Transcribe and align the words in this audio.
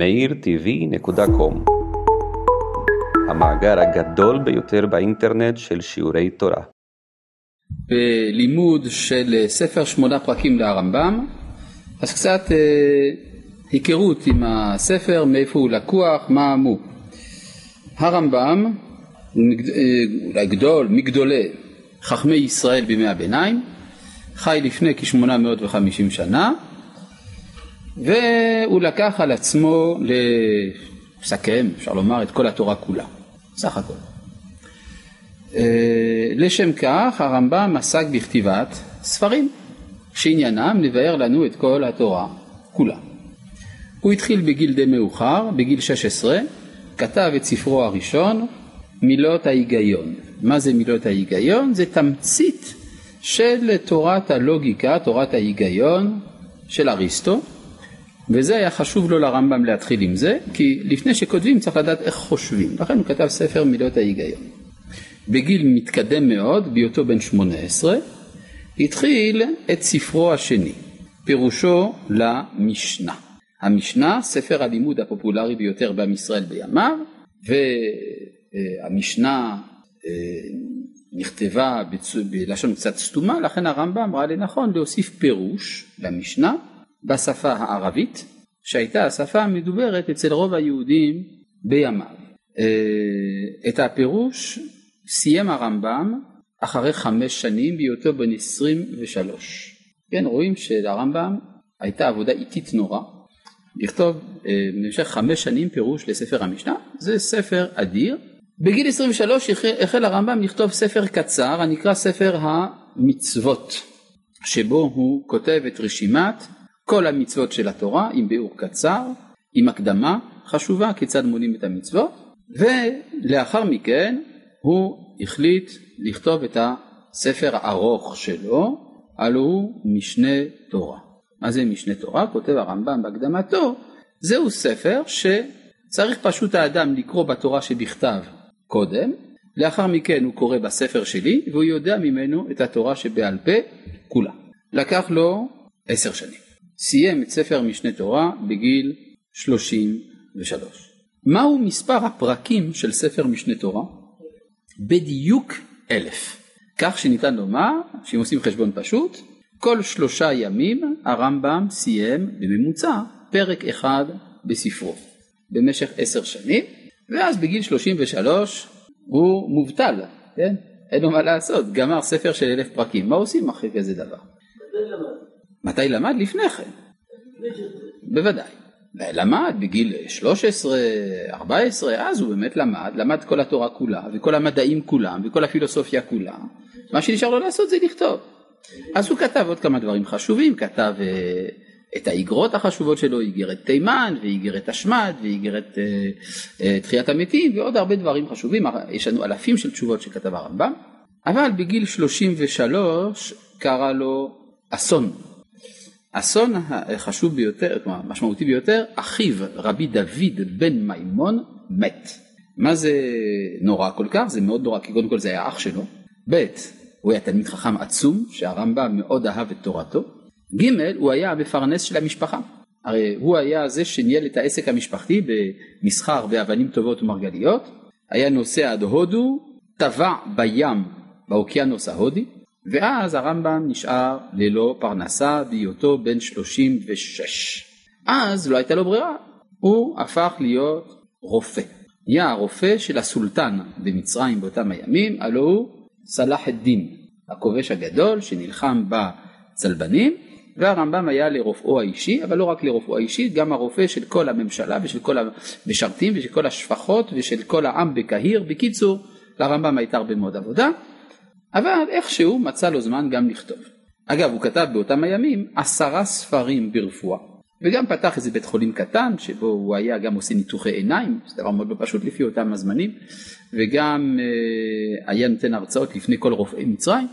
meirtv.com 0.00 1.70
המאגר 3.30 3.76
הגדול 3.80 4.38
ביותר 4.38 4.86
באינטרנט 4.86 5.56
של 5.56 5.80
שיעורי 5.80 6.30
תורה. 6.30 6.62
בלימוד 7.70 8.86
של 8.90 9.44
ספר 9.46 9.84
שמונה 9.84 10.18
פרקים 10.20 10.58
לרמב"ם, 10.58 11.26
אז 12.02 12.12
קצת 12.12 12.52
אה, 12.52 12.56
היכרות 13.70 14.26
עם 14.26 14.42
הספר, 14.42 15.24
מאיפה 15.24 15.58
הוא 15.58 15.70
לקוח, 15.70 16.26
מה 16.28 16.56
מו. 16.56 16.78
הרמב"ם, 17.96 18.64
אה, 18.66 18.72
אולי 20.26 20.46
גדול, 20.46 20.86
מגדולי 20.90 21.48
חכמי 22.02 22.34
ישראל 22.34 22.84
בימי 22.84 23.08
הביניים, 23.08 23.62
חי 24.34 24.60
לפני 24.64 24.94
כ-850 24.94 26.10
שנה, 26.10 26.52
והוא 28.04 28.80
לקח 28.80 29.14
על 29.18 29.32
עצמו 29.32 29.98
לסכם, 31.20 31.68
אפשר 31.76 31.92
לומר, 31.92 32.22
את 32.22 32.30
כל 32.30 32.46
התורה 32.46 32.74
כולה, 32.74 33.04
סך 33.56 33.76
הכל. 33.76 33.94
אה, 35.56 36.32
לשם 36.36 36.72
כך 36.72 37.20
הרמב"ם 37.20 37.74
עסק 37.76 38.06
בכתיבת 38.12 38.78
ספרים 39.02 39.48
שעניינם 40.14 40.80
לבאר 40.82 41.16
לנו 41.16 41.46
את 41.46 41.56
כל 41.56 41.84
התורה 41.84 42.28
כולה. 42.72 42.96
הוא 44.00 44.12
התחיל 44.12 44.40
בגיל 44.40 44.74
די 44.74 44.86
מאוחר, 44.86 45.50
בגיל 45.56 45.80
16, 45.80 46.38
כתב 46.98 47.32
את 47.36 47.44
ספרו 47.44 47.82
הראשון, 47.82 48.46
מילות 49.02 49.46
ההיגיון. 49.46 50.14
מה 50.42 50.58
זה 50.58 50.72
מילות 50.72 51.06
ההיגיון? 51.06 51.74
זה 51.74 51.86
תמצית 51.86 52.74
של 53.20 53.76
תורת 53.76 54.30
הלוגיקה, 54.30 54.98
תורת 54.98 55.34
ההיגיון 55.34 56.20
של 56.68 56.88
אריסטו, 56.88 57.40
וזה 58.30 58.56
היה 58.56 58.70
חשוב 58.70 59.10
לו 59.10 59.18
לרמב"ם 59.18 59.64
להתחיל 59.64 60.00
עם 60.00 60.16
זה, 60.16 60.38
כי 60.54 60.80
לפני 60.84 61.14
שכותבים 61.14 61.60
צריך 61.60 61.76
לדעת 61.76 62.00
איך 62.00 62.14
חושבים, 62.14 62.76
לכן 62.80 62.98
הוא 62.98 63.04
כתב 63.04 63.26
ספר 63.28 63.64
מילות 63.64 63.96
ההיגיון. 63.96 64.42
בגיל 65.28 65.62
מתקדם 65.66 66.28
מאוד, 66.28 66.74
בהיותו 66.74 67.04
בן 67.04 67.20
18, 67.20 67.96
התחיל 68.80 69.42
את 69.72 69.82
ספרו 69.82 70.32
השני, 70.32 70.72
פירושו 71.24 71.92
למשנה. 72.10 73.14
המשנה, 73.60 74.22
ספר 74.22 74.62
הלימוד 74.62 75.00
הפופולרי 75.00 75.56
ביותר 75.56 75.92
בעם 75.92 76.12
ישראל 76.12 76.44
בימיו, 76.44 76.98
והמשנה 78.82 79.56
אה, 80.06 80.10
נכתבה 81.12 81.82
בלשון 82.30 82.74
קצת 82.74 82.96
סתומה, 82.96 83.40
לכן 83.40 83.66
הרמב"ם 83.66 84.16
ראה 84.16 84.26
לנכון 84.26 84.72
להוסיף 84.74 85.10
פירוש 85.18 85.86
למשנה 85.98 86.54
בשפה 87.04 87.52
הערבית, 87.52 88.24
שהייתה 88.62 89.06
השפה 89.06 89.42
המדוברת 89.42 90.10
אצל 90.10 90.32
רוב 90.32 90.54
היהודים 90.54 91.24
בימיו. 91.64 92.06
אה, 92.58 93.68
את 93.68 93.78
הפירוש 93.78 94.58
סיים 95.08 95.50
הרמב"ם 95.50 96.20
אחרי 96.60 96.92
חמש 96.92 97.40
שנים 97.40 97.76
בהיותו 97.76 98.12
בן 98.12 98.32
23. 98.32 99.76
כן, 100.10 100.24
רואים 100.26 100.56
שלרמב"ם 100.56 101.38
הייתה 101.80 102.08
עבודה 102.08 102.32
איטית 102.32 102.74
נורא, 102.74 103.00
לכתוב 103.76 104.16
אה, 104.46 104.52
במשך 104.74 105.08
חמש 105.08 105.42
שנים 105.42 105.68
פירוש 105.68 106.08
לספר 106.08 106.44
המשנה, 106.44 106.74
זה 106.98 107.18
ספר 107.18 107.66
אדיר. 107.74 108.18
בגיל 108.58 108.88
23 108.88 109.50
החל 109.80 110.04
הרמב"ם 110.04 110.42
לכתוב 110.42 110.70
ספר 110.70 111.06
קצר 111.06 111.60
הנקרא 111.60 111.94
ספר 111.94 112.36
המצוות, 112.40 113.82
שבו 114.44 114.92
הוא 114.94 115.28
כותב 115.28 115.62
את 115.66 115.80
רשימת 115.80 116.44
כל 116.90 117.06
המצוות 117.06 117.52
של 117.52 117.68
התורה 117.68 118.10
עם 118.12 118.28
ביאור 118.28 118.56
קצר, 118.56 119.02
עם 119.54 119.68
הקדמה 119.68 120.18
חשובה 120.46 120.92
כיצד 120.92 121.24
מונים 121.24 121.54
את 121.54 121.64
המצוות, 121.64 122.10
ולאחר 122.58 123.64
מכן 123.64 124.22
הוא 124.62 124.98
החליט 125.20 125.70
לכתוב 125.98 126.44
את 126.44 126.56
הספר 126.60 127.50
הארוך 127.52 128.16
שלו, 128.16 128.78
הלוא 129.18 129.44
הוא 129.44 129.96
משנה 129.96 130.44
תורה. 130.70 130.98
מה 131.40 131.50
זה 131.50 131.64
משנה 131.64 131.94
תורה? 131.94 132.26
כותב 132.26 132.52
הרמב"ם 132.52 133.02
בהקדמתו, 133.02 133.76
זהו 134.20 134.50
ספר 134.50 135.02
שצריך 135.06 136.18
פשוט 136.22 136.54
האדם 136.54 136.94
לקרוא 136.94 137.24
בתורה 137.24 137.62
שבכתב 137.62 138.20
קודם, 138.66 139.12
לאחר 139.56 139.86
מכן 139.86 140.24
הוא 140.24 140.34
קורא 140.34 140.58
בספר 140.58 141.04
שלי 141.04 141.44
והוא 141.52 141.64
יודע 141.64 141.98
ממנו 141.98 142.46
את 142.50 142.60
התורה 142.60 142.96
שבעל 142.96 143.38
פה 143.44 143.52
כולה. 144.08 144.32
לקח 144.72 145.10
לו 145.10 145.48
עשר 145.88 146.12
שנים. 146.12 146.49
סיים 146.82 147.22
את 147.22 147.30
ספר 147.30 147.62
משנה 147.62 147.92
תורה 147.92 148.30
בגיל 148.48 148.92
33. 149.32 150.90
מהו 151.26 151.58
מספר 151.58 152.04
הפרקים 152.04 152.74
של 152.74 152.92
ספר 152.92 153.26
משנה 153.26 153.54
תורה? 153.54 153.82
בדיוק 154.86 155.54
אלף. 155.90 156.42
כך 156.78 156.98
שניתן 156.98 157.34
לומר, 157.34 157.72
שאם 158.04 158.18
עושים 158.18 158.40
חשבון 158.40 158.72
פשוט, 158.74 159.16
כל 159.58 159.82
שלושה 159.82 160.32
ימים 160.32 160.96
הרמב"ם 161.04 161.66
סיים 161.70 162.30
בממוצע 162.40 163.00
פרק 163.30 163.64
אחד 163.64 164.04
בספרו 164.44 164.94
במשך 165.50 165.90
עשר 165.98 166.22
שנים, 166.22 166.64
ואז 167.08 167.36
בגיל 167.36 167.62
33 167.62 168.68
הוא 169.06 169.50
מובטל, 169.50 169.94
כן? 170.36 170.54
אין 170.90 171.02
לו 171.02 171.10
מה 171.10 171.22
לעשות, 171.22 171.72
גמר 171.72 172.02
ספר 172.02 172.32
של 172.32 172.46
אלף 172.46 172.68
פרקים, 172.74 173.08
מה 173.08 173.16
עושים 173.16 173.48
אחרי 173.48 173.70
כזה 173.74 173.94
דבר? 173.94 174.39
מתי 175.64 175.88
למד? 175.88 176.14
לפני 176.18 176.48
כן. 176.48 176.70
בוודאי. 178.02 178.50
למד 178.94 179.54
בגיל 179.60 179.94
13, 180.08 180.78
14, 181.32 182.08
אז 182.08 182.20
הוא 182.20 182.28
באמת 182.28 182.56
למד, 182.56 182.92
למד 182.94 183.24
כל 183.24 183.40
התורה 183.40 183.68
כולה, 183.68 184.02
וכל 184.14 184.34
המדעים 184.34 184.82
כולם, 184.82 185.22
וכל 185.24 185.44
הפילוסופיה 185.44 186.02
כולה. 186.02 186.36
מה 186.92 187.02
שנשאר 187.02 187.28
לו 187.28 187.38
לעשות 187.38 187.70
זה 187.70 187.76
לכתוב. 187.82 188.20
אז 188.94 189.08
הוא 189.10 189.18
כתב 189.18 189.44
עוד 189.48 189.60
כמה 189.60 189.78
דברים 189.78 190.06
חשובים, 190.06 190.54
כתב 190.54 190.94
אה, 191.00 191.48
את 191.96 192.08
האיגרות 192.08 192.54
החשובות 192.54 192.98
שלו, 192.98 193.20
איגרת 193.20 193.58
תימן, 193.64 194.14
ואיגרת 194.22 194.68
השמד, 194.68 195.14
ואיגרת 195.22 195.78
אה, 195.78 196.10
אה, 196.60 196.78
תחיית 196.82 197.08
המתים, 197.08 197.58
ועוד 197.58 197.76
הרבה 197.76 197.96
דברים 197.96 198.28
חשובים, 198.28 198.64
יש 198.90 199.08
לנו 199.08 199.24
אלפים 199.24 199.56
של 199.56 199.70
תשובות 199.70 200.02
שכתב 200.02 200.34
הרמב"ם, 200.34 200.72
אבל 201.26 201.50
בגיל 201.56 201.84
33 201.84 203.34
קרה 203.58 203.92
לו 203.92 204.38
אסון. 204.70 205.12
אסון 206.12 206.52
החשוב 206.70 207.36
ביותר, 207.36 207.78
כלומר 207.84 207.98
המשמעותי 207.98 208.44
ביותר, 208.44 208.84
אחיו 208.96 209.34
רבי 209.54 209.86
דוד 209.86 210.58
בן 210.58 210.86
מימון 210.86 211.44
מת. 211.70 212.08
מה 212.56 212.74
זה 212.74 212.92
נורא 213.60 213.90
כל 213.96 214.06
כך? 214.10 214.24
זה 214.28 214.40
מאוד 214.40 214.62
נורא 214.62 214.78
כי 214.78 214.92
קודם 214.92 215.08
כל 215.08 215.18
זה 215.18 215.28
היה 215.28 215.48
אח 215.48 215.58
שלו. 215.58 215.82
ב' 216.30 216.46
הוא 217.00 217.12
היה 217.12 217.20
תלמיד 217.20 217.46
חכם 217.46 217.76
עצום 217.76 218.26
שהרמב"ם 218.30 218.96
מאוד 218.96 219.26
אהב 219.26 219.50
את 219.50 219.56
תורתו. 219.62 220.04
ג' 220.60 220.96
הוא 220.98 221.10
היה 221.12 221.30
המפרנס 221.30 221.82
של 221.82 221.96
המשפחה. 221.96 222.40
הרי 222.84 223.14
הוא 223.20 223.36
היה 223.36 223.68
זה 223.68 223.84
שניהל 223.84 224.26
את 224.26 224.36
העסק 224.36 224.68
המשפחתי 224.68 225.20
במסחר 225.82 226.26
באבנים 226.26 226.68
טובות 226.68 227.02
ומרגליות. 227.02 227.68
היה 228.10 228.30
נוסע 228.30 228.72
עד 228.72 228.82
הודו, 228.82 229.38
טבע 229.76 230.12
בים 230.36 230.84
באוקיינוס 231.28 231.88
ההודי, 231.88 232.24
ואז 232.66 233.14
הרמב"ם 233.14 233.64
נשאר 233.68 234.18
ללא 234.32 234.76
פרנסה 234.80 235.44
בהיותו 235.44 235.98
בן 235.98 236.20
36. 236.20 237.64
אז 238.06 238.50
לא 238.50 238.56
הייתה 238.56 238.74
לו 238.74 238.84
ברירה, 238.84 239.16
הוא 239.58 240.00
הפך 240.00 240.34
להיות 240.40 241.04
רופא. 241.22 241.62
היה 242.06 242.30
הרופא 242.30 242.78
של 242.78 242.98
הסולטן 242.98 243.58
במצרים 243.78 244.40
באותם 244.40 244.70
הימים, 244.70 245.22
הלא 245.22 245.40
הוא 245.40 245.68
סלאח 246.04 246.48
א-דין, 246.48 246.96
הכובש 247.28 247.70
הגדול 247.70 248.20
שנלחם 248.20 248.84
בצלבנים, 248.88 250.16
והרמב"ם 250.56 251.08
היה 251.08 251.28
לרופאו 251.28 251.80
האישי, 251.80 252.24
אבל 252.24 252.38
לא 252.38 252.44
רק 252.44 252.64
לרופאו 252.64 252.96
האישי, 252.96 253.28
גם 253.28 253.52
הרופא 253.52 253.86
של 253.86 254.04
כל 254.04 254.28
הממשלה 254.28 254.78
ושל 254.82 254.98
כל 254.98 255.16
המשרתים 255.18 256.12
ושל 256.16 256.28
כל 256.28 256.46
השפחות 256.46 257.10
ושל 257.16 257.42
כל 257.42 257.66
העם 257.66 257.94
בקהיר. 257.94 258.44
בקיצור, 258.48 258.98
לרמב"ם 259.38 259.78
הייתה 259.78 259.96
הרבה 259.96 260.14
מאוד 260.14 260.36
עבודה. 260.36 260.70
אבל 261.54 261.84
איכשהו 261.90 262.38
מצא 262.38 262.70
לו 262.70 262.80
זמן 262.80 263.08
גם 263.10 263.28
לכתוב. 263.28 263.58
אגב, 264.06 264.30
הוא 264.30 264.40
כתב 264.40 264.66
באותם 264.72 265.04
הימים 265.04 265.46
עשרה 265.56 266.04
ספרים 266.04 266.72
ברפואה, 266.72 267.18
וגם 267.62 267.86
פתח 267.86 268.16
איזה 268.16 268.30
בית 268.30 268.44
חולים 268.44 268.72
קטן, 268.72 269.12
שבו 269.18 269.46
הוא 269.46 269.76
היה 269.76 269.98
גם 269.98 270.14
עושה 270.14 270.34
ניתוחי 270.34 270.70
עיניים, 270.70 271.18
זה 271.26 271.42
דבר 271.42 271.50
מאוד 271.50 271.68
לא 271.68 271.76
פשוט 271.78 272.04
לפי 272.04 272.22
אותם 272.22 272.52
הזמנים, 272.52 272.90
וגם 273.52 274.18
אה, 274.20 275.12
היה 275.12 275.28
נותן 275.28 275.54
הרצאות 275.54 275.96
לפני 275.96 276.16
כל 276.18 276.32
רופאי 276.32 276.64
מצרים, 276.64 277.06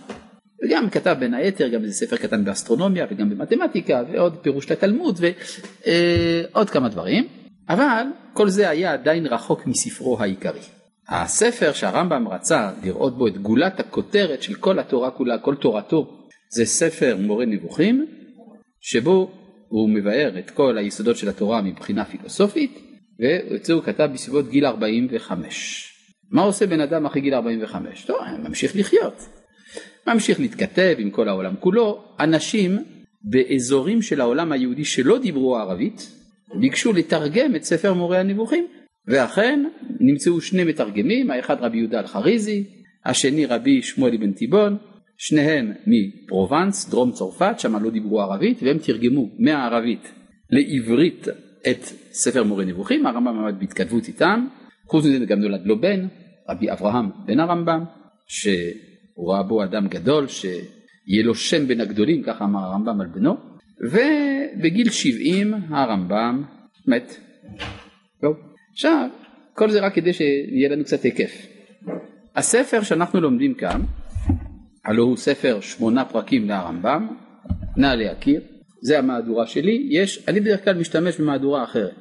וגם 0.63 0.90
כתב 0.90 1.16
בין 1.19 1.33
היתר 1.33 1.68
גם 1.68 1.83
איזה 1.83 1.94
ספר 1.94 2.18
קטן 2.18 2.45
באסטרונומיה 2.45 3.06
וגם 3.12 3.30
במתמטיקה, 3.30 4.04
ועוד 4.12 4.38
פירוש 4.38 4.72
לתלמוד 4.72 5.19
ועוד 5.19 6.68
אה, 6.68 6.74
כמה 6.74 6.90
דברים, 6.90 7.28
אבל 7.69 8.04
כל 8.33 8.50
זה 8.50 8.69
היה 8.69 8.94
עדיין 8.94 9.25
רחוק 9.25 9.68
מספרו 9.68 10.19
העיקרי. 10.19 10.77
הספר 11.09 11.74
שהרמב"ם 11.74 12.27
רצה 12.27 12.71
לראות 12.83 13.18
בו 13.18 13.27
את 13.27 13.38
גולת 13.38 13.80
הכותרת 13.80 14.44
של 14.44 14.54
כל 14.54 14.80
התורה 14.80 15.12
כולה, 15.12 15.38
כל 15.38 15.56
תורתו, 15.56 16.27
זה 16.50 16.65
ספר 16.65 17.18
מורה 17.19 17.45
נבוכים, 17.45 18.06
שבו 18.81 19.31
הוא 19.68 19.89
מבאר 19.89 20.39
את 20.39 20.50
כל 20.50 20.77
היסודות 20.77 21.18
של 21.18 21.30
התורה 21.30 21.62
מבחינה 21.62 22.06
פילוסופית, 22.06 22.80
ואת 23.19 23.65
זה 23.65 23.74
הוא 23.74 23.83
כתב 23.83 24.09
בסביבות 24.13 24.50
גיל 24.50 24.65
45. 24.65 25.94
מה 26.31 26.42
עושה 26.42 26.68
בן 26.68 26.81
אדם 26.81 27.06
אחרי 27.06 27.21
גיל 27.21 27.33
45? 27.33 28.06
טוב, 28.06 28.18
ממשיך 28.44 28.75
לחיות. 28.75 29.30
ממשיך 30.07 30.39
להתכתב 30.39 30.95
עם 30.98 31.09
כל 31.09 31.30
העולם 31.30 31.56
כולו. 31.59 32.04
אנשים 32.19 32.77
באזורים 33.21 34.01
של 34.01 34.21
העולם 34.21 34.51
היהודי 34.51 34.86
שלא 34.86 35.18
דיברו 35.18 35.57
ערבית, 35.57 36.12
ביקשו 36.59 36.94
לתרגם 36.94 37.56
את 37.56 37.63
ספר 37.63 37.94
מורה 37.94 38.19
הנבוכים, 38.19 38.68
ואכן 39.07 39.63
נמצאו 40.00 40.42
שני 40.42 40.63
מתרגמים, 40.63 41.31
האחד 41.31 41.56
רבי 41.59 41.77
יהודה 41.77 42.00
אלחריזי, 42.00 42.63
השני 43.06 43.45
רבי 43.45 43.81
שמואל 43.81 44.13
אבן 44.13 44.31
תיבון, 44.31 44.77
שניהם 45.18 45.71
מפרובנס, 45.88 46.89
דרום 46.89 47.12
צרפת, 47.12 47.56
שם 47.59 47.83
לא 47.83 47.89
דיברו 47.89 48.21
ערבית, 48.21 48.63
והם 48.63 48.77
תרגמו 48.77 49.30
מהערבית 49.39 50.12
לעברית 50.50 51.27
את 51.71 51.83
ספר 52.12 52.44
מורה 52.44 52.65
נבוכים, 52.65 53.06
הרמב"ם 53.06 53.38
עמד 53.38 53.59
בהתכתבות 53.59 54.07
איתם, 54.07 54.48
חוץ 54.88 55.06
מזה 55.06 55.25
גם 55.25 55.39
נולד 55.39 55.65
לו 55.65 55.81
בן, 55.81 56.07
רבי 56.50 56.71
אברהם 56.71 57.09
בן 57.25 57.39
הרמב"ם, 57.39 57.83
שהוא 58.27 59.31
ראה 59.33 59.44
בו 59.44 59.63
אדם 59.63 59.88
גדול, 59.88 60.27
שיהיה 60.27 61.24
לו 61.24 61.36
שם 61.36 61.68
בין 61.68 61.81
הגדולים, 61.81 62.24
ככה 62.24 62.45
אמר 62.45 62.59
הרמב"ם 62.59 63.01
על 63.01 63.07
בנו, 63.07 63.38
ובגיל 63.81 64.89
70 64.89 65.54
הרמב"ם 65.69 66.44
מת. 66.88 67.18
טוב. 68.21 68.56
עכשיו, 68.78 69.10
כל 69.54 69.72
זה 69.72 69.80
רק 69.80 69.96
כדי 69.96 70.14
שיהיה 70.14 70.70
לנו 70.70 70.84
קצת 70.84 71.04
היקף. 71.04 71.48
הספר 72.36 72.82
שאנחנו 72.82 73.22
לומדים 73.22 73.54
כאן, 73.54 73.82
הלוא 74.86 75.06
הוא 75.06 75.18
ספר 75.18 75.60
שמונה 75.62 76.06
פרקים 76.06 76.50
לרמב"ם, 76.50 77.08
נא 77.78 77.88
להכיר, 77.88 78.42
זה 78.82 79.00
המהדורה 79.00 79.48
שלי, 79.48 79.88
יש, 79.92 80.24
אני 80.28 80.40
בדרך 80.40 80.64
כלל 80.64 80.80
משתמש 80.80 81.20
במהדורה 81.20 81.64
אחרת, 81.64 81.96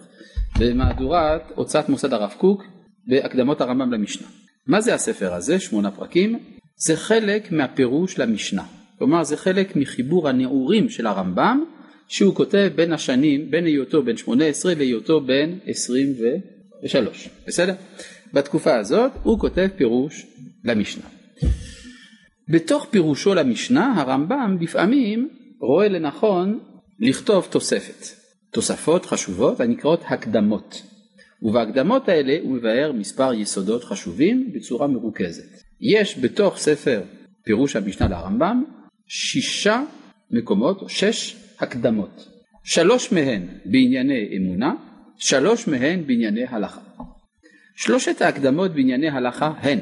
במהדורת 0.58 1.42
הוצאת 1.54 1.88
מוסד 1.88 2.12
הרב 2.12 2.34
קוק 2.38 2.62
בהקדמות 3.06 3.60
הרמב"ם 3.60 3.92
למשנה. 3.92 4.28
מה 4.66 4.80
זה 4.80 4.94
הספר 4.94 5.34
הזה, 5.34 5.58
שמונה 5.58 5.90
פרקים? 5.90 6.38
זה 6.76 6.96
חלק 6.96 7.52
מהפירוש 7.52 8.18
למשנה, 8.18 8.62
כלומר 8.98 9.24
זה 9.24 9.36
חלק 9.36 9.76
מחיבור 9.76 10.28
הנעורים 10.28 10.88
של 10.88 11.06
הרמב"ם 11.06 11.64
שהוא 12.08 12.34
כותב 12.34 12.70
בין 12.74 12.92
השנים, 12.92 13.50
בין 13.50 13.64
היותו 13.64 14.02
בן 14.02 14.16
18 14.16 14.74
להיותו 14.74 15.20
בן 15.20 15.50
23, 16.82 17.28
בסדר? 17.46 17.74
בתקופה 18.32 18.76
הזאת 18.76 19.12
הוא 19.22 19.38
כותב 19.38 19.68
פירוש 19.76 20.26
למשנה. 20.64 21.04
בתוך 22.48 22.86
פירושו 22.90 23.34
למשנה 23.34 24.00
הרמב"ם 24.00 24.56
לפעמים 24.60 25.28
רואה 25.60 25.88
לנכון 25.88 26.60
לכתוב 27.00 27.48
תוספת. 27.50 28.06
תוספות 28.50 29.06
חשובות 29.06 29.60
הנקראות 29.60 30.00
הקדמות. 30.08 30.82
ובהקדמות 31.42 32.08
האלה 32.08 32.36
הוא 32.42 32.52
מבאר 32.52 32.92
מספר 32.92 33.34
יסודות 33.34 33.84
חשובים 33.84 34.52
בצורה 34.54 34.86
מרוכזת. 34.86 35.62
יש 35.80 36.18
בתוך 36.18 36.56
ספר 36.56 37.02
פירוש 37.44 37.76
המשנה 37.76 38.08
לרמב"ם 38.08 38.64
שישה 39.06 39.82
מקומות, 40.30 40.82
שש 40.88 41.36
הקדמות. 41.60 42.28
שלוש 42.64 43.12
מהן 43.12 43.42
בענייני 43.64 44.36
אמונה, 44.36 44.74
שלוש 45.18 45.68
מהן 45.68 46.06
בענייני 46.06 46.44
הלכה. 46.48 46.80
שלושת 47.76 48.22
ההקדמות 48.22 48.70
בענייני 48.70 49.08
הלכה 49.08 49.52
הן 49.60 49.78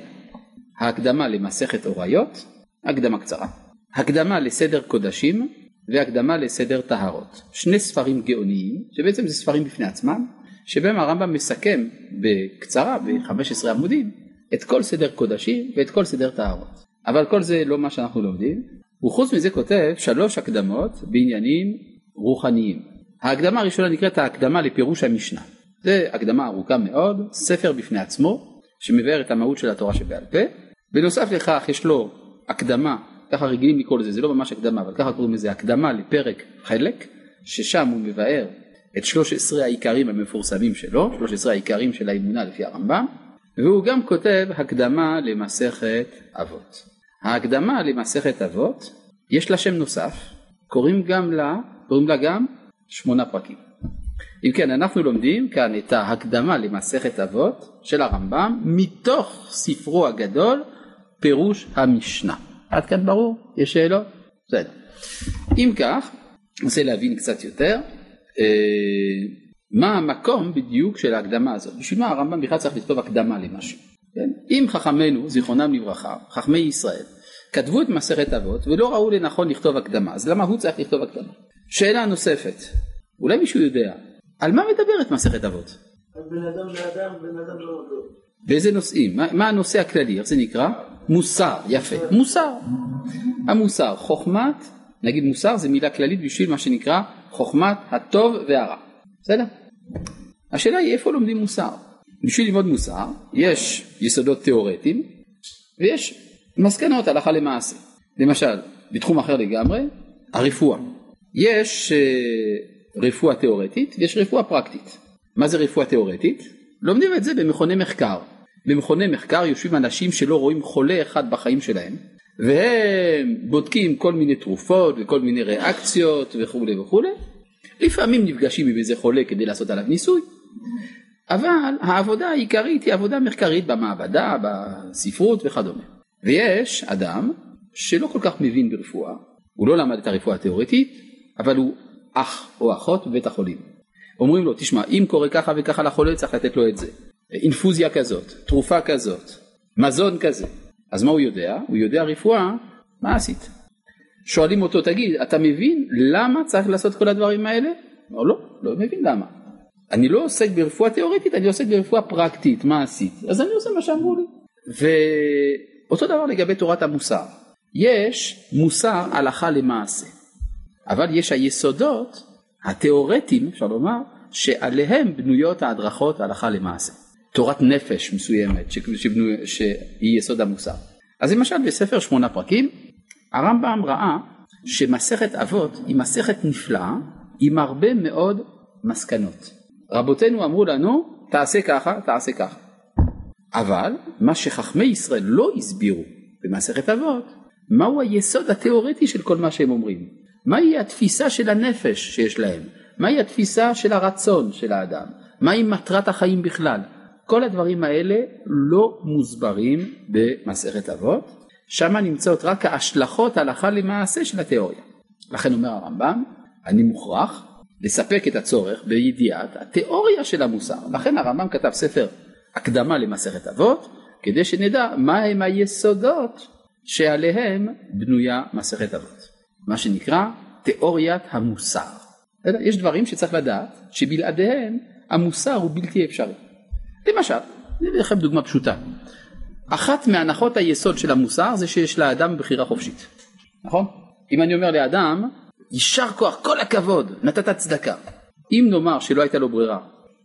ההקדמה 0.78 1.28
למסכת 1.28 1.86
אוריות, 1.86 2.44
הקדמה 2.84 3.18
קצרה, 3.18 3.48
הקדמה 3.94 4.40
לסדר 4.40 4.82
קודשים 4.82 5.48
והקדמה 5.88 6.36
לסדר 6.36 6.80
טהרות. 6.80 7.42
שני 7.52 7.78
ספרים 7.78 8.22
גאוניים, 8.22 8.84
שבעצם 8.92 9.26
זה 9.26 9.34
ספרים 9.34 9.64
בפני 9.64 9.84
עצמם, 9.84 10.26
שבהם 10.64 10.98
הרמב"ם 10.98 11.32
מסכם 11.32 11.88
בקצרה, 12.20 12.98
ב-15 12.98 13.70
עמודים, 13.70 14.10
את 14.54 14.64
כל 14.64 14.82
סדר 14.82 15.10
קודשים 15.10 15.72
ואת 15.76 15.90
כל 15.90 16.04
סדר 16.04 16.30
טהרות. 16.30 16.84
אבל 17.06 17.26
כל 17.26 17.42
זה 17.42 17.64
לא 17.64 17.78
מה 17.78 17.90
שאנחנו 17.90 18.22
לומדים, 18.22 18.62
וחוץ 19.04 19.34
מזה 19.34 19.50
כותב 19.50 19.94
שלוש 19.96 20.38
הקדמות 20.38 20.92
בעניינים 21.02 21.76
רוחניים. 22.14 22.93
ההקדמה 23.24 23.60
הראשונה 23.60 23.88
נקראת 23.88 24.18
ההקדמה 24.18 24.62
לפירוש 24.62 25.04
המשנה. 25.04 25.40
זה 25.82 26.08
הקדמה 26.12 26.46
ארוכה 26.46 26.78
מאוד, 26.78 27.28
ספר 27.32 27.72
בפני 27.72 27.98
עצמו, 27.98 28.60
שמבאר 28.80 29.20
את 29.20 29.30
המהות 29.30 29.58
של 29.58 29.70
התורה 29.70 29.94
שבעל 29.94 30.24
פה. 30.30 30.38
בנוסף 30.92 31.32
לכך 31.32 31.64
יש 31.68 31.84
לו 31.84 32.10
הקדמה, 32.48 32.96
ככה 33.32 33.46
רגילים 33.46 33.78
לקרוא 33.78 33.98
לזה, 33.98 34.12
זה 34.12 34.20
לא 34.20 34.34
ממש 34.34 34.52
הקדמה, 34.52 34.80
אבל 34.80 34.94
ככה 34.94 35.12
קוראים 35.12 35.34
לזה 35.34 35.50
הקדמה 35.50 35.92
לפרק 35.92 36.42
חלק, 36.62 37.06
ששם 37.44 37.88
הוא 37.88 38.00
מבאר 38.00 38.46
את 38.98 39.04
13 39.04 39.62
העיקרים 39.62 40.08
המפורסמים 40.08 40.74
שלו, 40.74 41.10
13 41.18 41.52
העיקרים 41.52 41.92
של 41.92 42.08
האמונה 42.08 42.44
לפי 42.44 42.64
הרמב"ם, 42.64 43.06
והוא 43.58 43.84
גם 43.84 44.02
כותב 44.02 44.48
הקדמה 44.56 45.20
למסכת 45.20 46.06
אבות. 46.32 46.88
ההקדמה 47.22 47.82
למסכת 47.82 48.42
אבות, 48.42 48.90
יש 49.30 49.50
לה 49.50 49.56
שם 49.56 49.74
נוסף, 49.74 50.14
קוראים, 50.66 51.02
גם 51.02 51.32
לה, 51.32 51.56
קוראים 51.88 52.08
לה 52.08 52.16
גם 52.16 52.46
שמונה 52.94 53.24
פרקים. 53.24 53.56
אם 54.44 54.52
כן, 54.52 54.70
אנחנו 54.70 55.02
לומדים 55.02 55.48
כאן 55.48 55.78
את 55.78 55.92
ההקדמה 55.92 56.58
למסכת 56.58 57.20
אבות 57.20 57.80
של 57.82 58.02
הרמב"ם 58.02 58.60
מתוך 58.64 59.46
ספרו 59.50 60.06
הגדול 60.06 60.64
פירוש 61.20 61.66
המשנה. 61.74 62.36
עד 62.70 62.86
כאן 62.86 63.06
ברור? 63.06 63.36
יש 63.56 63.72
שאלות? 63.72 64.06
בסדר. 64.48 64.70
אם 65.58 65.72
כך, 65.76 66.10
ננסה 66.62 66.82
להבין 66.82 67.16
קצת 67.16 67.44
יותר 67.44 67.80
אה, 68.40 68.44
מה 69.70 69.98
המקום 69.98 70.54
בדיוק 70.54 70.98
של 70.98 71.14
ההקדמה 71.14 71.54
הזאת. 71.54 71.74
בשביל 71.78 72.00
מה 72.00 72.08
הרמב"ם 72.08 72.40
בכלל 72.40 72.58
צריך 72.58 72.76
לכתוב 72.76 72.98
הקדמה 72.98 73.38
למשהו? 73.38 73.78
כן? 74.14 74.30
אם 74.50 74.66
חכמינו, 74.68 75.30
זיכרונם 75.30 75.74
לברכה, 75.74 76.16
חכמי 76.30 76.58
ישראל, 76.58 77.04
כתבו 77.52 77.82
את 77.82 77.88
מסכת 77.88 78.32
אבות 78.32 78.66
ולא 78.66 78.94
ראו 78.94 79.10
לנכון 79.10 79.48
לכתוב 79.48 79.76
הקדמה, 79.76 80.14
אז 80.14 80.28
למה 80.28 80.44
הוא 80.44 80.58
צריך 80.58 80.78
לכתוב 80.78 81.02
הקדמה? 81.02 81.32
שאלה 81.74 82.06
נוספת, 82.06 82.54
אולי 83.20 83.36
מישהו 83.36 83.60
יודע, 83.60 83.94
על 84.38 84.52
מה 84.52 84.62
מדברת 84.72 85.10
מסכת 85.10 85.44
אבות? 85.44 85.78
על 86.14 86.22
בן 86.30 86.36
אדם 86.36 86.68
לאדם, 86.68 87.14
בן 87.22 87.38
אדם 87.38 87.58
לאדם. 87.58 88.14
באיזה 88.46 88.72
נושאים? 88.72 89.16
מה, 89.16 89.26
מה 89.32 89.48
הנושא 89.48 89.80
הכללי? 89.80 90.18
איך 90.18 90.26
זה 90.26 90.36
נקרא? 90.36 90.68
מוסר, 91.08 91.56
יפה, 91.68 91.96
מוסר. 92.10 92.52
המוסר, 93.48 93.96
חוכמת, 93.96 94.64
נגיד 95.02 95.24
מוסר 95.24 95.56
זה 95.56 95.68
מילה 95.68 95.90
כללית 95.90 96.20
בשביל 96.24 96.50
מה 96.50 96.58
שנקרא 96.58 97.02
חוכמת 97.30 97.76
הטוב 97.90 98.36
והרע, 98.48 98.76
בסדר? 99.22 99.44
השאלה 100.52 100.78
היא 100.78 100.92
איפה 100.92 101.12
לומדים 101.12 101.36
מוסר? 101.36 101.70
בשביל 102.24 102.46
ללמוד 102.46 102.66
מוסר 102.66 103.06
יש 103.32 103.94
יסודות 104.00 104.42
תיאורטיים 104.42 105.02
ויש 105.80 106.28
מסקנות 106.58 107.08
הלכה 107.08 107.32
למעשה. 107.32 107.76
למשל, 108.18 108.56
בתחום 108.92 109.18
אחר 109.18 109.36
לגמרי, 109.36 109.80
הרפואה. 110.34 110.78
יש 111.34 111.92
uh, 111.92 113.04
רפואה 113.04 113.34
תיאורטית 113.34 113.96
ויש 113.98 114.16
רפואה 114.16 114.42
פרקטית. 114.42 114.98
מה 115.36 115.48
זה 115.48 115.58
רפואה 115.58 115.86
תיאורטית? 115.86 116.48
לומדים 116.82 117.10
את 117.16 117.24
זה 117.24 117.34
במכוני 117.34 117.74
מחקר. 117.74 118.18
במכוני 118.66 119.06
מחקר 119.06 119.46
יושבים 119.46 119.74
אנשים 119.76 120.12
שלא 120.12 120.36
רואים 120.40 120.62
חולה 120.62 121.02
אחד 121.02 121.30
בחיים 121.30 121.60
שלהם 121.60 121.96
והם 122.38 123.36
בודקים 123.42 123.96
כל 123.96 124.12
מיני 124.12 124.36
תרופות 124.36 124.96
וכל 124.98 125.20
מיני 125.20 125.42
ריאקציות 125.42 126.36
וכולי 126.42 126.78
וכולי. 126.78 127.08
לפעמים 127.80 128.24
נפגשים 128.24 128.66
עם 128.68 128.76
איזה 128.78 128.96
חולה 128.96 129.24
כדי 129.24 129.46
לעשות 129.46 129.70
עליו 129.70 129.84
ניסוי, 129.88 130.20
אבל 131.30 131.74
העבודה 131.80 132.28
העיקרית 132.28 132.84
היא 132.84 132.94
עבודה 132.94 133.20
מחקרית 133.20 133.66
במעבדה, 133.66 134.36
בספרות 134.42 135.46
וכדומה. 135.46 135.82
ויש 136.24 136.84
אדם 136.84 137.32
שלא 137.74 138.06
כל 138.06 138.18
כך 138.22 138.40
מבין 138.40 138.70
ברפואה, 138.70 139.12
הוא 139.54 139.68
לא 139.68 139.76
למד 139.76 139.98
את 139.98 140.06
הרפואה 140.06 140.36
התיאורטית, 140.36 141.00
אבל 141.38 141.56
הוא 141.56 141.74
אח 142.14 142.50
או 142.60 142.72
אחות 142.72 143.06
בבית 143.06 143.26
החולים. 143.26 143.58
אומרים 144.20 144.44
לו, 144.44 144.54
תשמע, 144.54 144.82
אם 144.88 145.04
קורה 145.08 145.28
ככה 145.28 145.52
וככה 145.56 145.82
לחולה 145.82 146.14
צריך 146.14 146.34
לתת 146.34 146.56
לו 146.56 146.68
את 146.68 146.76
זה. 146.76 146.86
אינפוזיה 147.42 147.90
כזאת, 147.90 148.32
תרופה 148.46 148.80
כזאת, 148.80 149.30
מזון 149.76 150.18
כזה. 150.18 150.46
אז 150.92 151.02
מה 151.02 151.10
הוא 151.10 151.20
יודע? 151.20 151.58
הוא 151.68 151.76
יודע 151.76 152.02
רפואה, 152.02 152.50
מה 153.02 153.14
עשית? 153.14 153.50
שואלים 154.24 154.62
אותו, 154.62 154.82
תגיד, 154.82 155.20
אתה 155.20 155.38
מבין 155.38 155.88
למה 156.12 156.44
צריך 156.44 156.68
לעשות 156.68 156.94
כל 156.94 157.08
הדברים 157.08 157.46
האלה? 157.46 157.70
או 158.12 158.26
לא, 158.26 158.38
לא 158.62 158.72
מבין 158.76 159.02
למה. 159.02 159.26
אני 159.92 160.08
לא 160.08 160.24
עוסק 160.24 160.50
ברפואה 160.50 160.90
תיאורטית, 160.90 161.34
אני 161.34 161.46
עוסק 161.46 161.66
ברפואה 161.66 162.02
פרקטית, 162.02 162.64
מה 162.64 162.82
עשית? 162.82 163.12
אז 163.28 163.40
אני 163.40 163.50
עושה 163.50 163.70
מה 163.74 163.82
שאמרו 163.82 164.16
לי. 164.16 164.22
ואותו 165.88 166.06
דבר 166.06 166.26
לגבי 166.26 166.54
תורת 166.54 166.82
המוסר. 166.82 167.22
יש 167.74 168.48
מוסר 168.52 169.04
הלכה 169.12 169.50
למעשה, 169.50 170.06
אבל 170.88 171.18
יש 171.18 171.32
היסודות 171.32 172.22
התיאורטיים, 172.64 173.48
אפשר 173.48 173.66
לומר, 173.66 173.98
שעליהם 174.30 175.16
בנויות 175.16 175.62
ההדרכות 175.62 176.20
הלכה 176.20 176.50
למעשה. 176.50 176.92
תורת 177.34 177.62
נפש 177.62 178.14
מסוימת 178.14 178.72
שבנוי, 178.72 179.46
שהיא 179.46 180.18
יסוד 180.18 180.40
המוסר. 180.40 180.74
אז 181.20 181.32
למשל 181.32 181.56
בספר 181.66 181.98
שמונה 181.98 182.28
פרקים 182.28 182.68
הרמב"ם 183.32 183.82
ראה 183.84 184.16
שמסכת 184.64 185.34
אבות 185.34 185.80
היא 185.86 185.96
מסכת 185.96 186.44
נפלאה 186.44 186.94
עם 187.40 187.58
הרבה 187.58 187.94
מאוד 187.94 188.40
מסקנות. 188.84 189.50
רבותינו 189.92 190.44
אמרו 190.44 190.64
לנו, 190.64 191.16
תעשה 191.30 191.62
ככה, 191.62 192.00
תעשה 192.06 192.32
ככה. 192.32 192.56
אבל 193.54 193.92
מה 194.20 194.34
שחכמי 194.34 194.84
ישראל 194.84 195.22
לא 195.22 195.50
הסבירו 195.56 196.02
במסכת 196.44 196.88
אבות, 196.88 197.34
מהו 197.70 198.00
היסוד 198.00 198.50
התיאורטי 198.50 199.06
של 199.06 199.22
כל 199.22 199.36
מה 199.36 199.50
שהם 199.50 199.70
אומרים? 199.70 200.23
מהי 200.46 200.78
התפיסה 200.78 201.30
של 201.30 201.48
הנפש 201.48 202.14
שיש 202.14 202.38
להם? 202.38 202.62
מהי 202.98 203.20
התפיסה 203.20 203.74
של 203.74 203.92
הרצון 203.92 204.52
של 204.52 204.72
האדם? 204.72 205.06
מהי 205.40 205.62
מטרת 205.62 206.08
החיים 206.08 206.42
בכלל? 206.42 206.80
כל 207.26 207.44
הדברים 207.44 207.84
האלה 207.84 208.16
לא 208.46 208.98
מוסברים 209.04 209.94
במסכת 210.08 210.88
אבות, 210.88 211.46
שם 211.66 211.96
נמצאות 211.96 212.44
רק 212.44 212.66
ההשלכות 212.66 213.36
הלכה 213.36 213.70
למעשה 213.70 214.24
של 214.24 214.40
התיאוריה. 214.40 214.78
לכן 215.30 215.52
אומר 215.52 215.68
הרמב"ם, 215.68 216.24
אני 216.66 216.82
מוכרח 216.82 217.46
לספק 217.80 218.28
את 218.28 218.36
הצורך 218.36 218.84
בידיעת 218.86 219.56
התיאוריה 219.56 220.24
של 220.24 220.42
המוסר. 220.42 220.78
לכן 220.92 221.18
הרמב"ם 221.18 221.48
כתב 221.48 221.70
ספר 221.70 222.06
הקדמה 222.54 222.98
למסכת 222.98 223.46
אבות, 223.46 223.88
כדי 224.22 224.44
שנדע 224.44 224.94
מהם 224.98 225.42
היסודות 225.42 226.46
שעליהם 226.84 227.68
בנויה 227.92 228.42
מסכת 228.52 228.94
אבות. 228.94 229.33
מה 229.66 229.76
שנקרא 229.76 230.26
תיאוריית 230.62 231.22
המוסר. 231.30 232.04
יש 232.60 232.76
דברים 232.76 233.06
שצריך 233.06 233.34
לדעת 233.34 233.68
שבלעדיהם 233.90 234.78
המוסר 235.10 235.54
הוא 235.54 235.70
בלתי 235.74 236.04
אפשרי. 236.04 236.32
למשל, 237.06 237.34
אני 237.80 237.88
אביא 237.88 238.00
לכם 238.00 238.18
דוגמה 238.18 238.42
פשוטה. 238.42 238.76
אחת 239.70 240.06
מהנחות 240.06 240.56
היסוד 240.56 240.98
של 240.98 241.10
המוסר 241.10 241.56
זה 241.56 241.66
שיש 241.66 241.98
לאדם 241.98 242.36
בחירה 242.36 242.64
חופשית, 242.64 243.06
נכון? 243.64 243.86
אם 244.32 244.42
אני 244.42 244.54
אומר 244.54 244.70
לאדם, 244.70 245.28
יישר 245.72 246.08
כוח, 246.08 246.40
כל 246.42 246.60
הכבוד, 246.60 247.12
נתת 247.22 247.56
צדקה. 247.56 247.94
אם 248.52 248.66
נאמר 248.70 248.98
שלא 248.98 249.22
הייתה 249.22 249.38
לו 249.38 249.48
ברירה, 249.48 249.78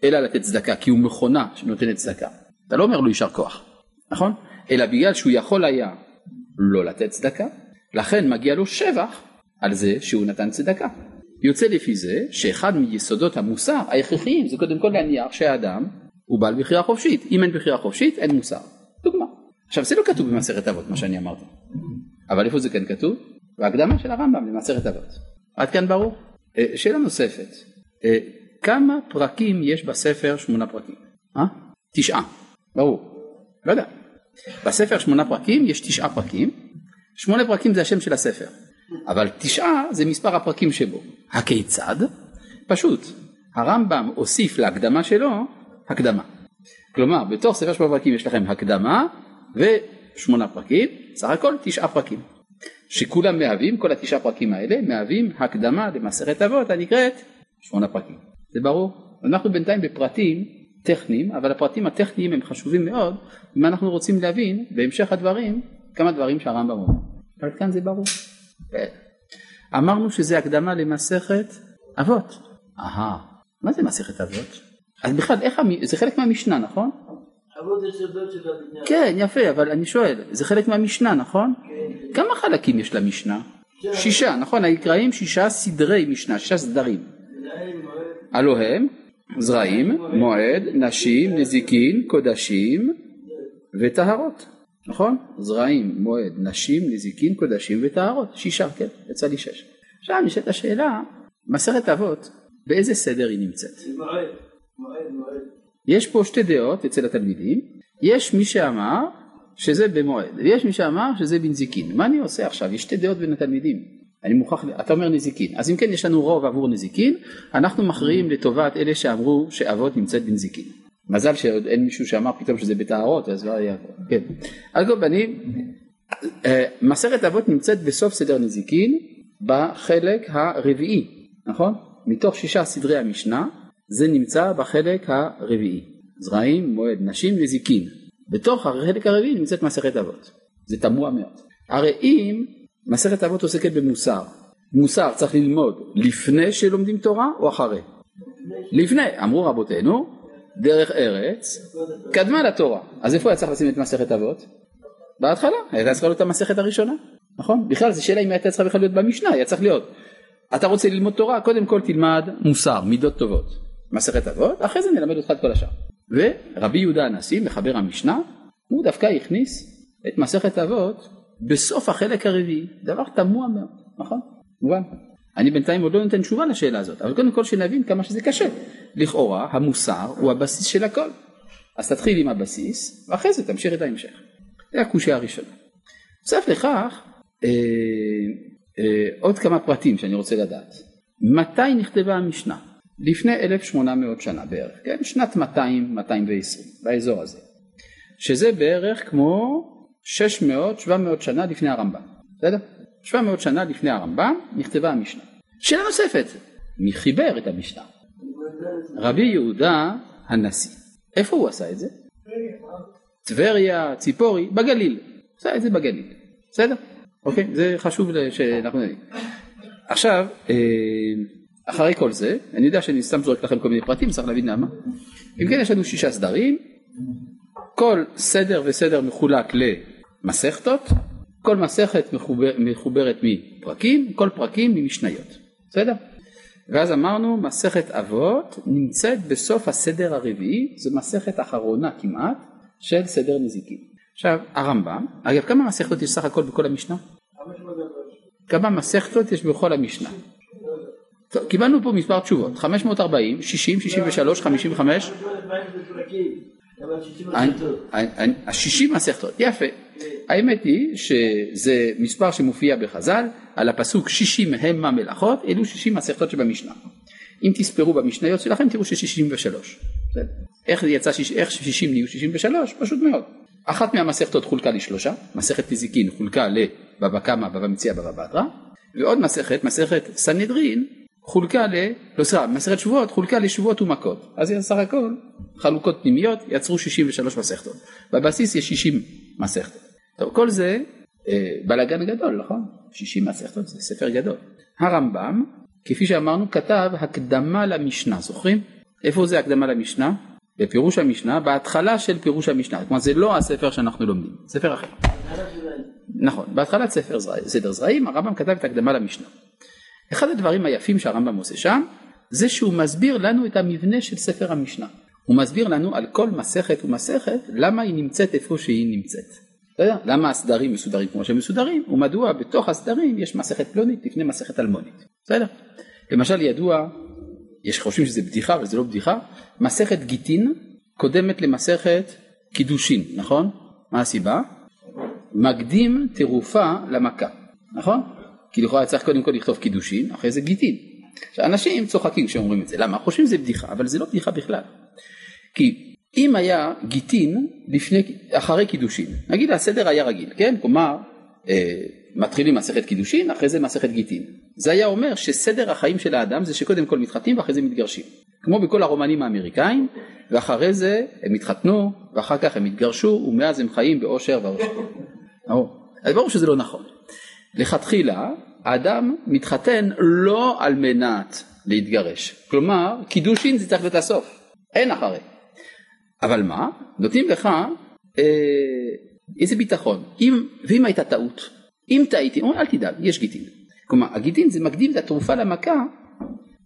אלא 0.04 0.20
לתת 0.20 0.42
צדקה, 0.42 0.76
כי 0.76 0.90
הוא 0.90 1.00
מכונה 1.00 1.48
שנותנת 1.56 1.96
צדקה, 1.96 2.28
אתה 2.68 2.78
לא 2.78 2.84
אומר 2.84 3.00
לו 3.00 3.08
יישר 3.08 3.30
כוח, 3.30 3.64
נכון? 4.12 4.34
אלא 4.72 4.86
בגלל 4.86 5.14
שהוא 5.14 5.32
יכול 5.32 5.66
היה 5.66 5.90
לא 6.58 6.86
לתת 6.86 7.10
צדקה, 7.10 7.46
לכן 7.94 8.30
מגיע 8.30 8.56
לו 8.56 8.66
שבח 8.66 9.22
על 9.62 9.74
זה 9.74 9.96
שהוא 10.02 10.26
נתן 10.26 10.50
צדקה. 10.50 10.88
יוצא 11.44 11.66
לפי 11.66 11.96
זה 11.96 12.26
שאחד 12.32 12.78
מיסודות 12.78 13.38
המוסר 13.38 13.82
ההכרחיים 13.88 14.48
זה 14.48 14.58
קודם 14.58 14.80
כל 14.80 14.90
להניח 14.90 15.32
שהאדם 15.32 15.86
הוא 16.26 16.42
בעל 16.42 16.60
בחירה 16.60 16.84
חופשית, 16.84 17.26
אם 17.32 17.44
אין 17.44 17.52
בחירה 17.52 17.78
חופשית 17.78 18.18
אין 18.18 18.36
מוסר. 18.36 18.60
דוגמה. 19.04 19.26
עכשיו 19.68 19.86
זה 19.86 19.96
לא 19.96 20.02
כתוב 20.06 20.30
במסכת 20.30 20.68
אבות 20.68 20.90
מה 20.90 20.98
שאני 20.98 21.18
אמרתי, 21.18 21.46
אבל 22.30 22.46
איפה 22.46 22.60
זה 22.60 22.70
כן 22.70 22.86
כתוב? 22.86 23.18
בהקדמה 23.58 24.00
של 24.00 24.12
הרמב"ם 24.12 24.54
במסכת 24.54 24.86
אבות. 24.86 25.10
עד 25.58 25.70
כאן 25.70 25.88
ברור? 25.88 26.16
אה, 26.58 26.66
שאלה 26.76 26.98
נוספת, 26.98 27.48
אה, 28.06 28.18
כמה 28.62 29.00
פרקים 29.10 29.62
יש 29.64 29.86
בספר 29.86 30.38
שמונה 30.38 30.68
פרקים? 30.68 30.96
אה? 31.38 31.44
תשעה, 31.96 32.22
ברור, 32.76 33.02
לא 33.66 33.72
יודע. 33.72 33.84
בספר 34.66 34.98
שמונה 34.98 35.26
פרקים 35.30 35.66
יש 35.66 35.80
תשעה 35.80 36.10
פרקים, 36.16 36.52
שמונה 37.16 37.48
פרקים 37.48 37.74
זה 37.74 37.82
השם 37.82 38.02
של 38.02 38.14
הספר, 38.14 38.46
אבל 39.08 39.30
תשעה 39.38 39.84
זה 39.92 40.06
מספר 40.06 40.36
הפרקים 40.36 40.72
שבו. 40.72 41.02
הכיצד? 41.32 41.96
פשוט, 42.68 43.00
הרמב"ם 43.56 44.12
הוסיף 44.16 44.60
להקדמה 44.60 45.04
שלו 45.04 45.30
הקדמה. 45.90 46.24
כלומר, 46.96 47.24
בתוך 47.24 47.56
ספר 47.56 47.74
שמונה 47.74 47.92
פרקים 47.92 48.14
יש 48.14 48.28
לכם 48.28 48.44
הקדמה 48.48 49.08
ושמונה 49.56 50.48
פרקים, 50.48 50.90
סך 51.16 51.30
הכל 51.30 51.56
תשעה 51.64 51.88
פרקים. 51.88 52.20
שכולם 52.90 53.40
מהווים, 53.40 53.78
כל 53.78 53.92
התשעה 53.92 54.20
פרקים 54.20 54.54
האלה, 54.54 54.82
מהווים 54.82 55.32
הקדמה 55.40 55.90
למסכת 55.96 56.42
אבות 56.42 56.70
הנקראת 56.70 57.14
שמונה 57.60 57.88
פרקים. 57.88 58.16
זה 58.50 58.60
ברור? 58.64 58.92
אנחנו 59.24 59.52
בינתיים 59.52 59.82
בפרטים 59.82 60.46
טכניים, 60.84 61.32
אבל 61.32 61.52
הפרטים 61.52 61.88
הטכניים 61.88 62.34
הם 62.34 62.42
חשובים 62.42 62.86
מאוד 62.86 63.16
אם 63.58 63.66
אנחנו 63.66 63.90
רוצים 63.90 64.22
להבין 64.22 64.66
בהמשך 64.72 65.12
הדברים 65.12 65.62
כמה 65.96 66.12
דברים 66.12 66.40
שהרמב"ם 66.40 66.72
אומר. 66.72 67.00
עד 67.42 67.52
כאן 67.58 67.72
זה 67.72 67.82
ברור. 67.82 68.06
כן. 68.72 68.86
אמרנו 69.78 70.12
שזה 70.12 70.38
הקדמה 70.38 70.74
למסכת 70.76 71.54
אבות. 71.98 72.40
אהה, 72.80 73.18
מה 73.62 73.72
זה 73.72 73.84
מסכת 73.84 74.22
אבות? 74.22 74.62
אז 75.04 75.14
בכלל, 75.14 75.38
איך, 75.42 75.62
זה 75.84 75.98
חלק 75.98 76.18
מהמשנה, 76.18 76.58
נכון? 76.58 76.90
אבות 77.62 77.84
יסודות 77.90 78.32
של 78.32 78.40
הבניין. 78.50 78.86
כן, 78.86 79.14
יפה, 79.18 79.50
אבל 79.50 79.72
אני 79.72 79.86
שואל, 79.86 80.22
זה 80.32 80.46
חלק 80.46 80.68
מהמשנה, 80.68 81.14
נכון? 81.14 81.54
כן. 81.64 82.14
כמה 82.14 82.36
חלקים 82.36 82.80
יש 82.80 82.96
למשנה? 82.96 83.42
שישה, 83.94 84.36
נכון? 84.36 84.66
נקראים 84.66 85.12
שישה 85.12 85.50
סדרי 85.50 86.06
משנה, 86.06 86.40
שישה 86.40 86.58
סדרים. 86.58 87.04
הלו 88.32 88.58
הם 88.58 88.88
זרעים, 89.38 90.02
מועד, 90.14 90.64
נשים, 90.74 91.38
נזיקין, 91.38 92.04
קודשים 92.08 92.94
וטהרות, 93.82 94.46
נכון? 94.90 95.18
זרעים, 95.40 95.96
מועד, 95.98 96.34
נשים, 96.38 96.84
נזיקין, 96.92 97.36
קודשים 97.36 97.80
וטהרות, 97.84 98.28
שישה, 98.36 98.70
כן, 98.70 98.88
יצא 99.12 99.28
לי 99.28 99.38
שש. 99.38 99.66
עכשיו 100.00 100.22
נשאלת 100.26 100.48
השאלה, 100.48 101.02
מסכת 101.48 101.90
אבות, 101.90 102.30
באיזה 102.68 102.94
סדר 102.94 103.30
היא 103.30 103.40
נמצאת? 103.40 103.98
מועד. 103.98 104.28
מועד 104.80 105.12
מועד. 105.12 105.42
יש 105.88 106.08
פה 106.08 106.24
שתי 106.24 106.44
דעות 106.44 106.86
אצל 106.86 107.06
התלמידים, 107.06 107.62
יש 108.02 108.34
מי 108.34 108.46
שאמר 108.46 109.06
שזה 109.56 109.88
במועד, 109.88 110.30
ויש 110.38 110.66
מי 110.66 110.74
שאמר 110.74 111.12
שזה 111.20 111.40
בנזיקין. 111.40 111.98
מה 111.98 112.06
אני 112.06 112.20
עושה 112.20 112.48
עכשיו? 112.48 112.74
יש 112.74 112.82
שתי 112.82 112.98
דעות 112.98 113.18
בין 113.18 113.34
התלמידים. 113.34 114.00
אני 114.24 114.34
מוכרח, 114.34 114.66
אתה 114.80 114.94
אומר 114.94 115.10
נזיקין, 115.10 115.54
אז 115.58 115.70
אם 115.70 115.76
כן 115.76 115.94
יש 115.94 116.06
לנו 116.06 116.22
רוב 116.22 116.46
עבור 116.46 116.68
נזיקין, 116.68 117.18
אנחנו 117.54 117.84
מכריעים 117.84 118.30
לטובת 118.30 118.78
אלה 118.78 118.96
שאמרו 118.96 119.48
שאבות 119.50 119.98
נמצאת 119.98 120.24
בנזיקין. 120.24 120.66
מזל 121.10 121.36
שעוד 121.36 121.66
אין 121.66 121.84
מישהו 121.84 122.08
שאמר 122.08 122.32
פתאום 122.40 122.58
שזה 122.58 122.76
בטהרות, 122.76 123.30
אז 123.30 123.46
לא 123.46 123.52
היה, 123.52 123.76
כן. 124.10 124.22
על 124.74 124.88
כל 124.88 125.00
פנים, 125.00 125.54
אה, 126.46 126.66
מסכת 126.82 127.24
אבות 127.24 127.50
נמצאת 127.50 127.84
בסוף 127.84 128.14
סדר 128.14 128.38
נזיקין, 128.38 129.00
בחלק 129.42 130.22
הרביעי, 130.28 131.30
נכון? 131.48 131.74
מתוך 132.08 132.36
שישה 132.36 132.66
סדרי 132.66 132.98
המשנה, 132.98 133.48
זה 133.88 134.08
נמצא 134.08 134.54
בחלק 134.54 135.10
הרביעי. 135.10 135.86
זרעים, 136.20 136.76
מועד, 136.76 136.98
נשים, 137.02 137.36
נזיקין. 137.40 137.84
בתוך 138.30 138.68
החלק 138.68 139.08
הרביעי 139.08 139.36
נמצאת 139.36 139.64
מסכת 139.64 139.98
אבות. 139.98 140.32
זה 140.66 140.78
תמוה 140.82 141.12
מאוד. 141.12 141.40
הרי 141.70 141.92
אם 142.02 142.46
מסכת 142.88 143.24
אבות 143.24 143.44
עוסקת 143.44 143.72
במוסר, 143.72 144.22
מוסר 144.74 145.12
צריך 145.16 145.36
ללמוד 145.36 145.76
לפני 145.96 146.52
שלומדים 146.52 146.98
תורה 146.98 147.28
או 147.40 147.50
אחרי? 147.50 147.82
לפני. 148.72 149.24
אמרו 149.24 149.44
רבותינו, 149.44 150.19
דרך 150.60 150.92
ארץ 150.92 151.76
קדמה 152.12 152.44
לתורה. 152.44 152.80
אז 153.02 153.16
איפה 153.16 153.30
היה 153.30 153.36
צריך 153.36 153.52
לשים 153.52 153.70
את 153.70 153.78
מסכת 153.78 154.12
אבות? 154.12 154.46
בהתחלה. 155.20 155.58
הייתה 155.72 155.92
צריכה 155.92 156.08
להיות 156.08 156.22
המסכת 156.22 156.58
הראשונה, 156.58 156.94
נכון? 157.40 157.68
בכלל 157.70 157.92
זו 157.92 158.06
שאלה 158.06 158.22
אם 158.22 158.32
הייתה 158.32 158.52
צריכה 158.52 158.64
בכלל 158.64 158.82
להיות 158.82 158.94
במשנה, 158.94 159.30
היה 159.30 159.46
צריך 159.46 159.62
להיות. 159.62 159.92
אתה 160.56 160.68
רוצה 160.68 160.90
ללמוד 160.90 161.14
תורה, 161.14 161.42
קודם 161.42 161.66
כל 161.66 161.82
תלמד 161.82 162.30
מוסר, 162.42 162.82
מידות 162.82 163.18
טובות. 163.18 163.46
מסכת 163.92 164.28
אבות, 164.28 164.66
אחרי 164.66 164.82
זה 164.82 164.92
נלמד 164.92 165.18
אותך 165.18 165.32
את 165.32 165.42
כל 165.42 165.52
השאר. 165.52 165.68
ורבי 166.12 166.80
יהודה 166.80 167.06
הנשיא, 167.06 167.42
מחבר 167.42 167.78
המשנה, 167.78 168.20
הוא 168.68 168.84
דווקא 168.84 169.06
הכניס 169.06 169.80
את 170.08 170.18
מסכת 170.18 170.58
אבות 170.58 171.10
בסוף 171.42 171.90
החלק 171.90 172.26
הרביעי, 172.26 172.68
דבר 172.84 173.04
תמוה 173.16 173.48
מאוד, 173.48 173.70
נכון? 174.00 174.20
מובן? 174.62 174.82
אני 175.40 175.52
בינתיים 175.52 175.82
עוד 175.82 175.94
לא 175.94 176.04
נותן 176.04 176.22
תשובה 176.22 176.46
לשאלה 176.46 176.80
הזאת, 176.80 177.02
אבל 177.02 177.14
קודם 177.14 177.32
כל 177.32 177.44
שנבין 177.44 177.84
כמה 177.84 178.04
שזה 178.04 178.22
קשה. 178.22 178.46
לכאורה 178.96 179.48
המוסר 179.52 180.14
הוא 180.18 180.32
הבסיס 180.32 180.66
של 180.66 180.84
הכל. 180.84 181.10
אז 181.78 181.92
תתחיל 181.92 182.18
עם 182.18 182.28
הבסיס, 182.28 183.10
ואחרי 183.10 183.34
זה 183.34 183.48
תמשיך 183.48 183.74
את 183.74 183.82
ההמשך. 183.82 184.12
זה 184.74 184.82
הקושייה 184.82 185.16
הראשונה. 185.16 185.48
נוסף 186.22 186.50
לכך, 186.50 187.04
אה, 187.44 187.50
אה, 188.80 189.10
עוד 189.20 189.40
כמה 189.40 189.60
פרטים 189.60 189.98
שאני 189.98 190.16
רוצה 190.16 190.36
לדעת. 190.36 190.74
מתי 191.22 191.74
נכתבה 191.74 192.16
המשנה? 192.16 192.58
לפני 193.00 193.36
1800 193.36 194.22
שנה 194.22 194.46
בערך, 194.46 194.78
כן? 194.86 194.98
שנת 195.04 195.36
200-220, 195.36 195.40
באזור 196.84 197.22
הזה. 197.22 197.38
שזה 198.18 198.52
בערך 198.52 199.10
כמו 199.10 199.64
600-700 200.88 201.22
שנה 201.22 201.46
לפני 201.46 201.70
הרמב"ם, 201.70 202.02
בסדר? 202.38 202.58
700 203.04 203.42
שנה 203.42 203.64
לפני 203.64 203.90
הרמב"ם 203.90 204.36
נכתבה 204.56 204.92
המשנה. 204.92 205.24
שאלה 205.60 205.84
נוספת, 205.84 206.26
מי 206.78 206.92
חיבר 206.92 207.38
את 207.38 207.48
המשנה? 207.48 207.84
רבי 208.98 209.26
יהודה 209.26 209.96
הנשיא. 210.28 210.72
איפה 211.16 211.36
הוא 211.36 211.48
עשה 211.48 211.72
את 211.72 211.80
זה? 211.80 211.88
טבריה, 213.26 213.96
ציפורי, 213.98 214.50
בגליל. 214.54 215.00
עשה 215.38 215.56
את 215.56 215.62
זה 215.62 215.70
בגליל, 215.70 216.14
בסדר? 216.52 216.76
אוקיי, 217.26 217.48
זה 217.54 217.76
חשוב 217.78 218.12
שאנחנו 218.30 218.80
נגיד. 218.80 218.98
עכשיו, 219.90 220.28
אה, 220.50 220.56
אחרי 221.66 221.94
כל 221.96 222.12
זה, 222.12 222.38
אני 222.54 222.66
יודע 222.66 222.82
שאני 222.82 223.04
סתם 223.04 223.22
זורק 223.22 223.44
לכם 223.44 223.60
כל 223.60 223.70
מיני 223.70 223.82
פרטים, 223.82 224.10
צריך 224.10 224.28
להבין 224.28 224.50
למה. 224.50 224.68
אם 225.42 225.48
כן, 225.48 225.60
יש 225.62 225.72
לנו 225.72 225.84
שישה 225.84 226.12
סדרים, 226.12 226.58
כל 227.76 228.04
סדר 228.18 228.62
וסדר 228.66 229.02
מחולק 229.02 229.54
למסכתות, 230.24 230.90
כל 231.42 231.58
מסכת 231.58 232.14
מחובר, 232.14 232.52
מחוברת 232.58 233.18
מפרקים, 233.24 234.14
כל 234.14 234.30
פרקים 234.36 234.76
ממשניות, 234.76 235.38
בסדר? 235.70 235.94
ואז 236.70 236.92
אמרנו 236.92 237.38
מסכת 237.38 237.92
אבות 237.92 238.60
נמצאת 238.66 239.28
בסוף 239.28 239.68
הסדר 239.68 240.14
הרביעי, 240.14 240.74
זו 240.78 240.98
מסכת 240.98 241.40
אחרונה 241.40 241.92
כמעט 242.00 242.38
של 242.80 243.06
סדר 243.06 243.38
נזיקין. 243.40 243.78
עכשיו 244.14 244.40
הרמב"ם, 244.54 245.06
אגב 245.24 245.42
כמה 245.42 245.68
מסכתות 245.68 246.02
יש 246.02 246.10
סך 246.10 246.26
הכל 246.26 246.44
בכל 246.44 246.66
המשנה? 246.66 246.96
כמה 248.48 248.70
מסכתות 248.70 249.32
יש 249.32 249.46
בכל 249.46 249.74
המשנה? 249.74 250.10
טוב, 251.30 251.48
קיבלנו 251.48 251.84
פה 251.84 251.92
מספר 251.92 252.20
תשובות, 252.20 252.56
540, 252.56 253.42
60, 253.42 253.80
63, 253.80 254.42
55, 254.42 255.12
השישים 258.48 258.94
מסכתות, 258.94 259.34
יפה. 259.40 259.66
האמת 260.30 260.64
היא 260.64 260.98
שזה 260.98 261.92
מספר 262.00 262.32
שמופיע 262.32 262.76
בחז"ל, 262.76 263.26
על 263.56 263.70
הפסוק 263.70 264.10
שישים 264.10 264.54
המה 264.54 264.92
מלאכות, 264.92 265.40
אלו 265.48 265.66
שישים 265.66 265.94
מסכתות 265.94 266.32
שבמשנה. 266.32 266.72
אם 267.44 267.52
תספרו 267.56 267.94
במשניות 267.94 268.42
שלכם 268.42 268.70
תראו 268.70 268.86
ששישים 268.86 269.28
ושלוש. 269.32 269.80
איך 270.68 270.84
יצא, 270.84 271.12
איך 271.36 271.52
שישים 271.52 271.92
נהיו 271.92 272.08
שישים 272.08 272.32
ושלוש? 272.34 272.74
פשוט 272.80 273.00
מאוד. 273.02 273.24
אחת 273.66 273.94
מהמסכתות 273.94 274.46
חולקה 274.46 274.72
לשלושה, 274.72 275.14
מסכת 275.36 275.72
נזיקין 275.72 276.12
חולקה 276.18 276.48
לבבא 276.48 277.20
קמא, 277.20 277.50
בבא 277.50 277.68
מציעא, 277.68 277.94
בבא 277.94 278.12
בתרא, 278.12 278.42
ועוד 278.96 279.20
מסכת, 279.20 279.64
מסכת 279.64 280.04
סנהדרין, 280.16 280.86
חולקה 281.30 281.68
ל... 281.68 281.76
לא 282.18 282.24
סליחה, 282.24 282.48
מסכת 282.48 282.80
שבועות 282.80 283.12
חולקה 283.12 283.40
לשבועות 283.40 283.82
ומכות. 283.82 284.34
אז 284.38 284.54
סך 284.60 284.76
הכל 284.76 285.14
חלוקות 285.58 286.00
פנימיות 286.02 286.40
יצרו 286.48 286.78
63 286.78 287.38
מסכתות. 287.38 287.76
בבסיס 288.14 288.56
יש 288.56 288.70
60 288.70 289.02
מסכתות. 289.40 289.82
טוב, 290.18 290.34
כל 290.34 290.50
זה 290.50 290.78
אה, 291.28 291.52
בלאגן 291.68 292.06
גדול, 292.06 292.42
נכון? 292.46 292.66
60 292.92 293.26
מסכתות 293.26 293.68
זה 293.68 293.80
ספר 293.82 294.10
גדול. 294.10 294.36
הרמב"ם, 294.80 295.44
כפי 295.86 296.06
שאמרנו, 296.06 296.52
כתב 296.52 296.92
הקדמה 296.94 297.66
למשנה, 297.66 298.22
זוכרים? 298.22 298.62
איפה 299.04 299.26
זה 299.26 299.40
הקדמה 299.40 299.68
למשנה? 299.68 300.14
בפירוש 300.58 300.98
המשנה, 300.98 301.40
בהתחלה 301.40 302.00
של 302.00 302.20
פירוש 302.20 302.50
המשנה. 302.50 302.86
כלומר 302.86 303.00
זה 303.00 303.14
לא 303.14 303.38
הספר 303.38 303.72
שאנחנו 303.72 304.06
לומדים, 304.06 304.36
ספר 304.48 304.74
אחר. 304.74 304.88
נכון, 306.16 306.46
בהתחלת 306.54 306.90
ספר 306.90 307.20
זרעים, 307.20 307.44
סדר 307.44 307.72
זרעים 307.72 308.08
הרמב"ם 308.08 308.34
כתב 308.34 308.50
את 308.50 308.64
הקדמה 308.64 308.94
למשנה. 308.94 309.28
אחד 310.14 310.30
הדברים 310.30 310.66
היפים 310.66 311.00
שהרמב"ם 311.00 311.36
עושה 311.36 311.58
שם 311.58 311.82
זה 312.30 312.50
שהוא 312.50 312.74
מסביר 312.74 313.18
לנו 313.18 313.46
את 313.46 313.58
המבנה 313.58 314.02
של 314.02 314.16
ספר 314.16 314.52
המשנה. 314.52 314.88
הוא 315.26 315.38
מסביר 315.38 315.68
לנו 315.68 315.96
על 315.96 316.06
כל 316.12 316.30
מסכת 316.30 316.86
ומסכת 316.86 317.40
למה 317.54 317.82
היא 317.82 317.94
נמצאת 317.94 318.34
איפה 318.34 318.58
שהיא 318.58 318.98
נמצאת. 318.98 319.50
למה 320.06 320.30
הסדרים 320.30 320.74
מסודרים 320.74 321.08
כמו 321.08 321.26
שהם 321.26 321.38
מסודרים 321.38 321.84
ומדוע 321.88 322.34
בתוך 322.34 322.70
הסדרים 322.70 323.20
יש 323.20 323.36
מסכת 323.36 323.68
פלונית 323.68 324.06
לפני 324.06 324.24
מסכת 324.24 324.60
אלמונית. 324.60 325.06
בסדר? 325.24 325.46
למשל 326.12 326.42
ידוע, 326.42 326.90
יש 327.64 327.80
חושבים 327.80 328.06
שזה 328.06 328.22
בדיחה 328.22 328.56
אבל 328.56 328.66
זה 328.66 328.78
לא 328.78 328.84
בדיחה, 328.84 329.20
מסכת 329.60 330.00
גיטין 330.04 330.54
קודמת 330.98 331.42
למסכת 331.42 332.12
קידושין, 332.54 333.04
נכון? 333.16 333.50
מה 333.92 334.02
הסיבה? 334.02 334.42
מקדים 335.34 336.08
תרופה 336.14 336.74
למכה, 336.90 337.28
נכון? 337.76 338.02
כי 338.52 338.62
לכאורה 338.62 338.86
צריך 338.86 339.04
קודם 339.04 339.24
כל 339.24 339.32
לכתוב 339.32 339.58
קידושין, 339.58 340.12
אחרי 340.12 340.32
זה 340.32 340.42
גיטין. 340.42 340.76
אנשים 341.40 341.86
צוחקים 341.86 342.28
כשאומרים 342.28 342.62
את 342.62 342.68
זה, 342.68 342.78
למה? 342.78 342.98
חושבים 342.98 343.28
שזה 343.28 343.38
בדיחה, 343.38 343.72
אבל 343.72 343.88
זה 343.88 344.00
לא 344.00 344.06
בדיחה 344.06 344.32
בכלל. 344.32 344.62
כי 345.54 345.96
אם 346.18 346.36
היה 346.36 346.74
גיטין 346.88 347.48
לפני, 347.68 348.04
אחרי 348.32 348.66
קידושין, 348.66 349.06
נגיד 349.30 349.52
הסדר 349.52 349.88
היה 349.88 350.04
רגיל, 350.04 350.30
כן? 350.38 350.56
כלומר, 350.62 350.98
אה, 351.50 351.82
מתחילים 352.16 352.56
מסכת 352.56 352.86
קידושין, 352.86 353.32
אחרי 353.32 353.50
זה 353.50 353.60
מסכת 353.60 353.90
גיטין. 353.90 354.24
זה 354.56 354.72
היה 354.72 354.86
אומר 354.86 355.16
שסדר 355.16 355.72
החיים 355.72 356.00
של 356.00 356.16
האדם 356.16 356.46
זה 356.46 356.54
שקודם 356.54 356.86
כל 356.86 357.00
מתחתנים 357.00 357.38
ואחרי 357.38 357.54
זה 357.54 357.62
מתגרשים. 357.62 358.04
כמו 358.42 358.60
בכל 358.60 358.84
הרומנים 358.84 359.22
האמריקאים, 359.22 359.88
ואחרי 360.32 360.74
זה 360.74 361.06
הם 361.24 361.34
התחתנו, 361.34 361.92
ואחר 362.16 362.38
כך 362.38 362.58
הם 362.58 362.66
התגרשו, 362.66 363.26
ומאז 363.28 363.60
הם 363.60 363.70
חיים 363.70 364.00
באושר 364.00 364.40
ואושר. 364.44 364.72
אז 366.04 366.14
ברור 366.14 366.30
שזה 366.30 366.48
לא 366.48 366.56
נכון. 366.56 366.84
לכתחילה, 367.56 368.32
האדם 368.64 369.16
מתחתן 369.28 369.90
לא 369.98 370.58
על 370.60 370.76
מנת 370.76 371.44
להתגרש. 371.66 372.36
כלומר, 372.50 372.96
קידושין 373.10 373.58
זה 373.58 373.70
צריך 373.70 373.82
להיות 373.82 373.96
הסוף. 373.96 374.40
אין 374.76 374.92
אחרי. 374.92 375.18
אבל 376.24 376.44
מה? 376.44 376.70
נותנים 377.00 377.30
לך 377.30 377.50
אה, 378.20 378.24
איזה 379.40 379.56
ביטחון. 379.56 380.04
אם, 380.22 380.44
ואם 380.64 380.86
הייתה 380.86 381.04
טעות, 381.04 381.50
אם 381.90 382.04
טעיתי, 382.10 382.42
אל 382.42 382.66
תדאג, 382.66 382.96
יש 383.00 383.20
גיטין. 383.20 383.44
כלומר, 383.88 384.08
הגיטין 384.12 384.50
זה 384.50 384.60
מקדים 384.64 384.92
את 384.92 384.98
התרופה 384.98 385.36
למכה, 385.36 385.84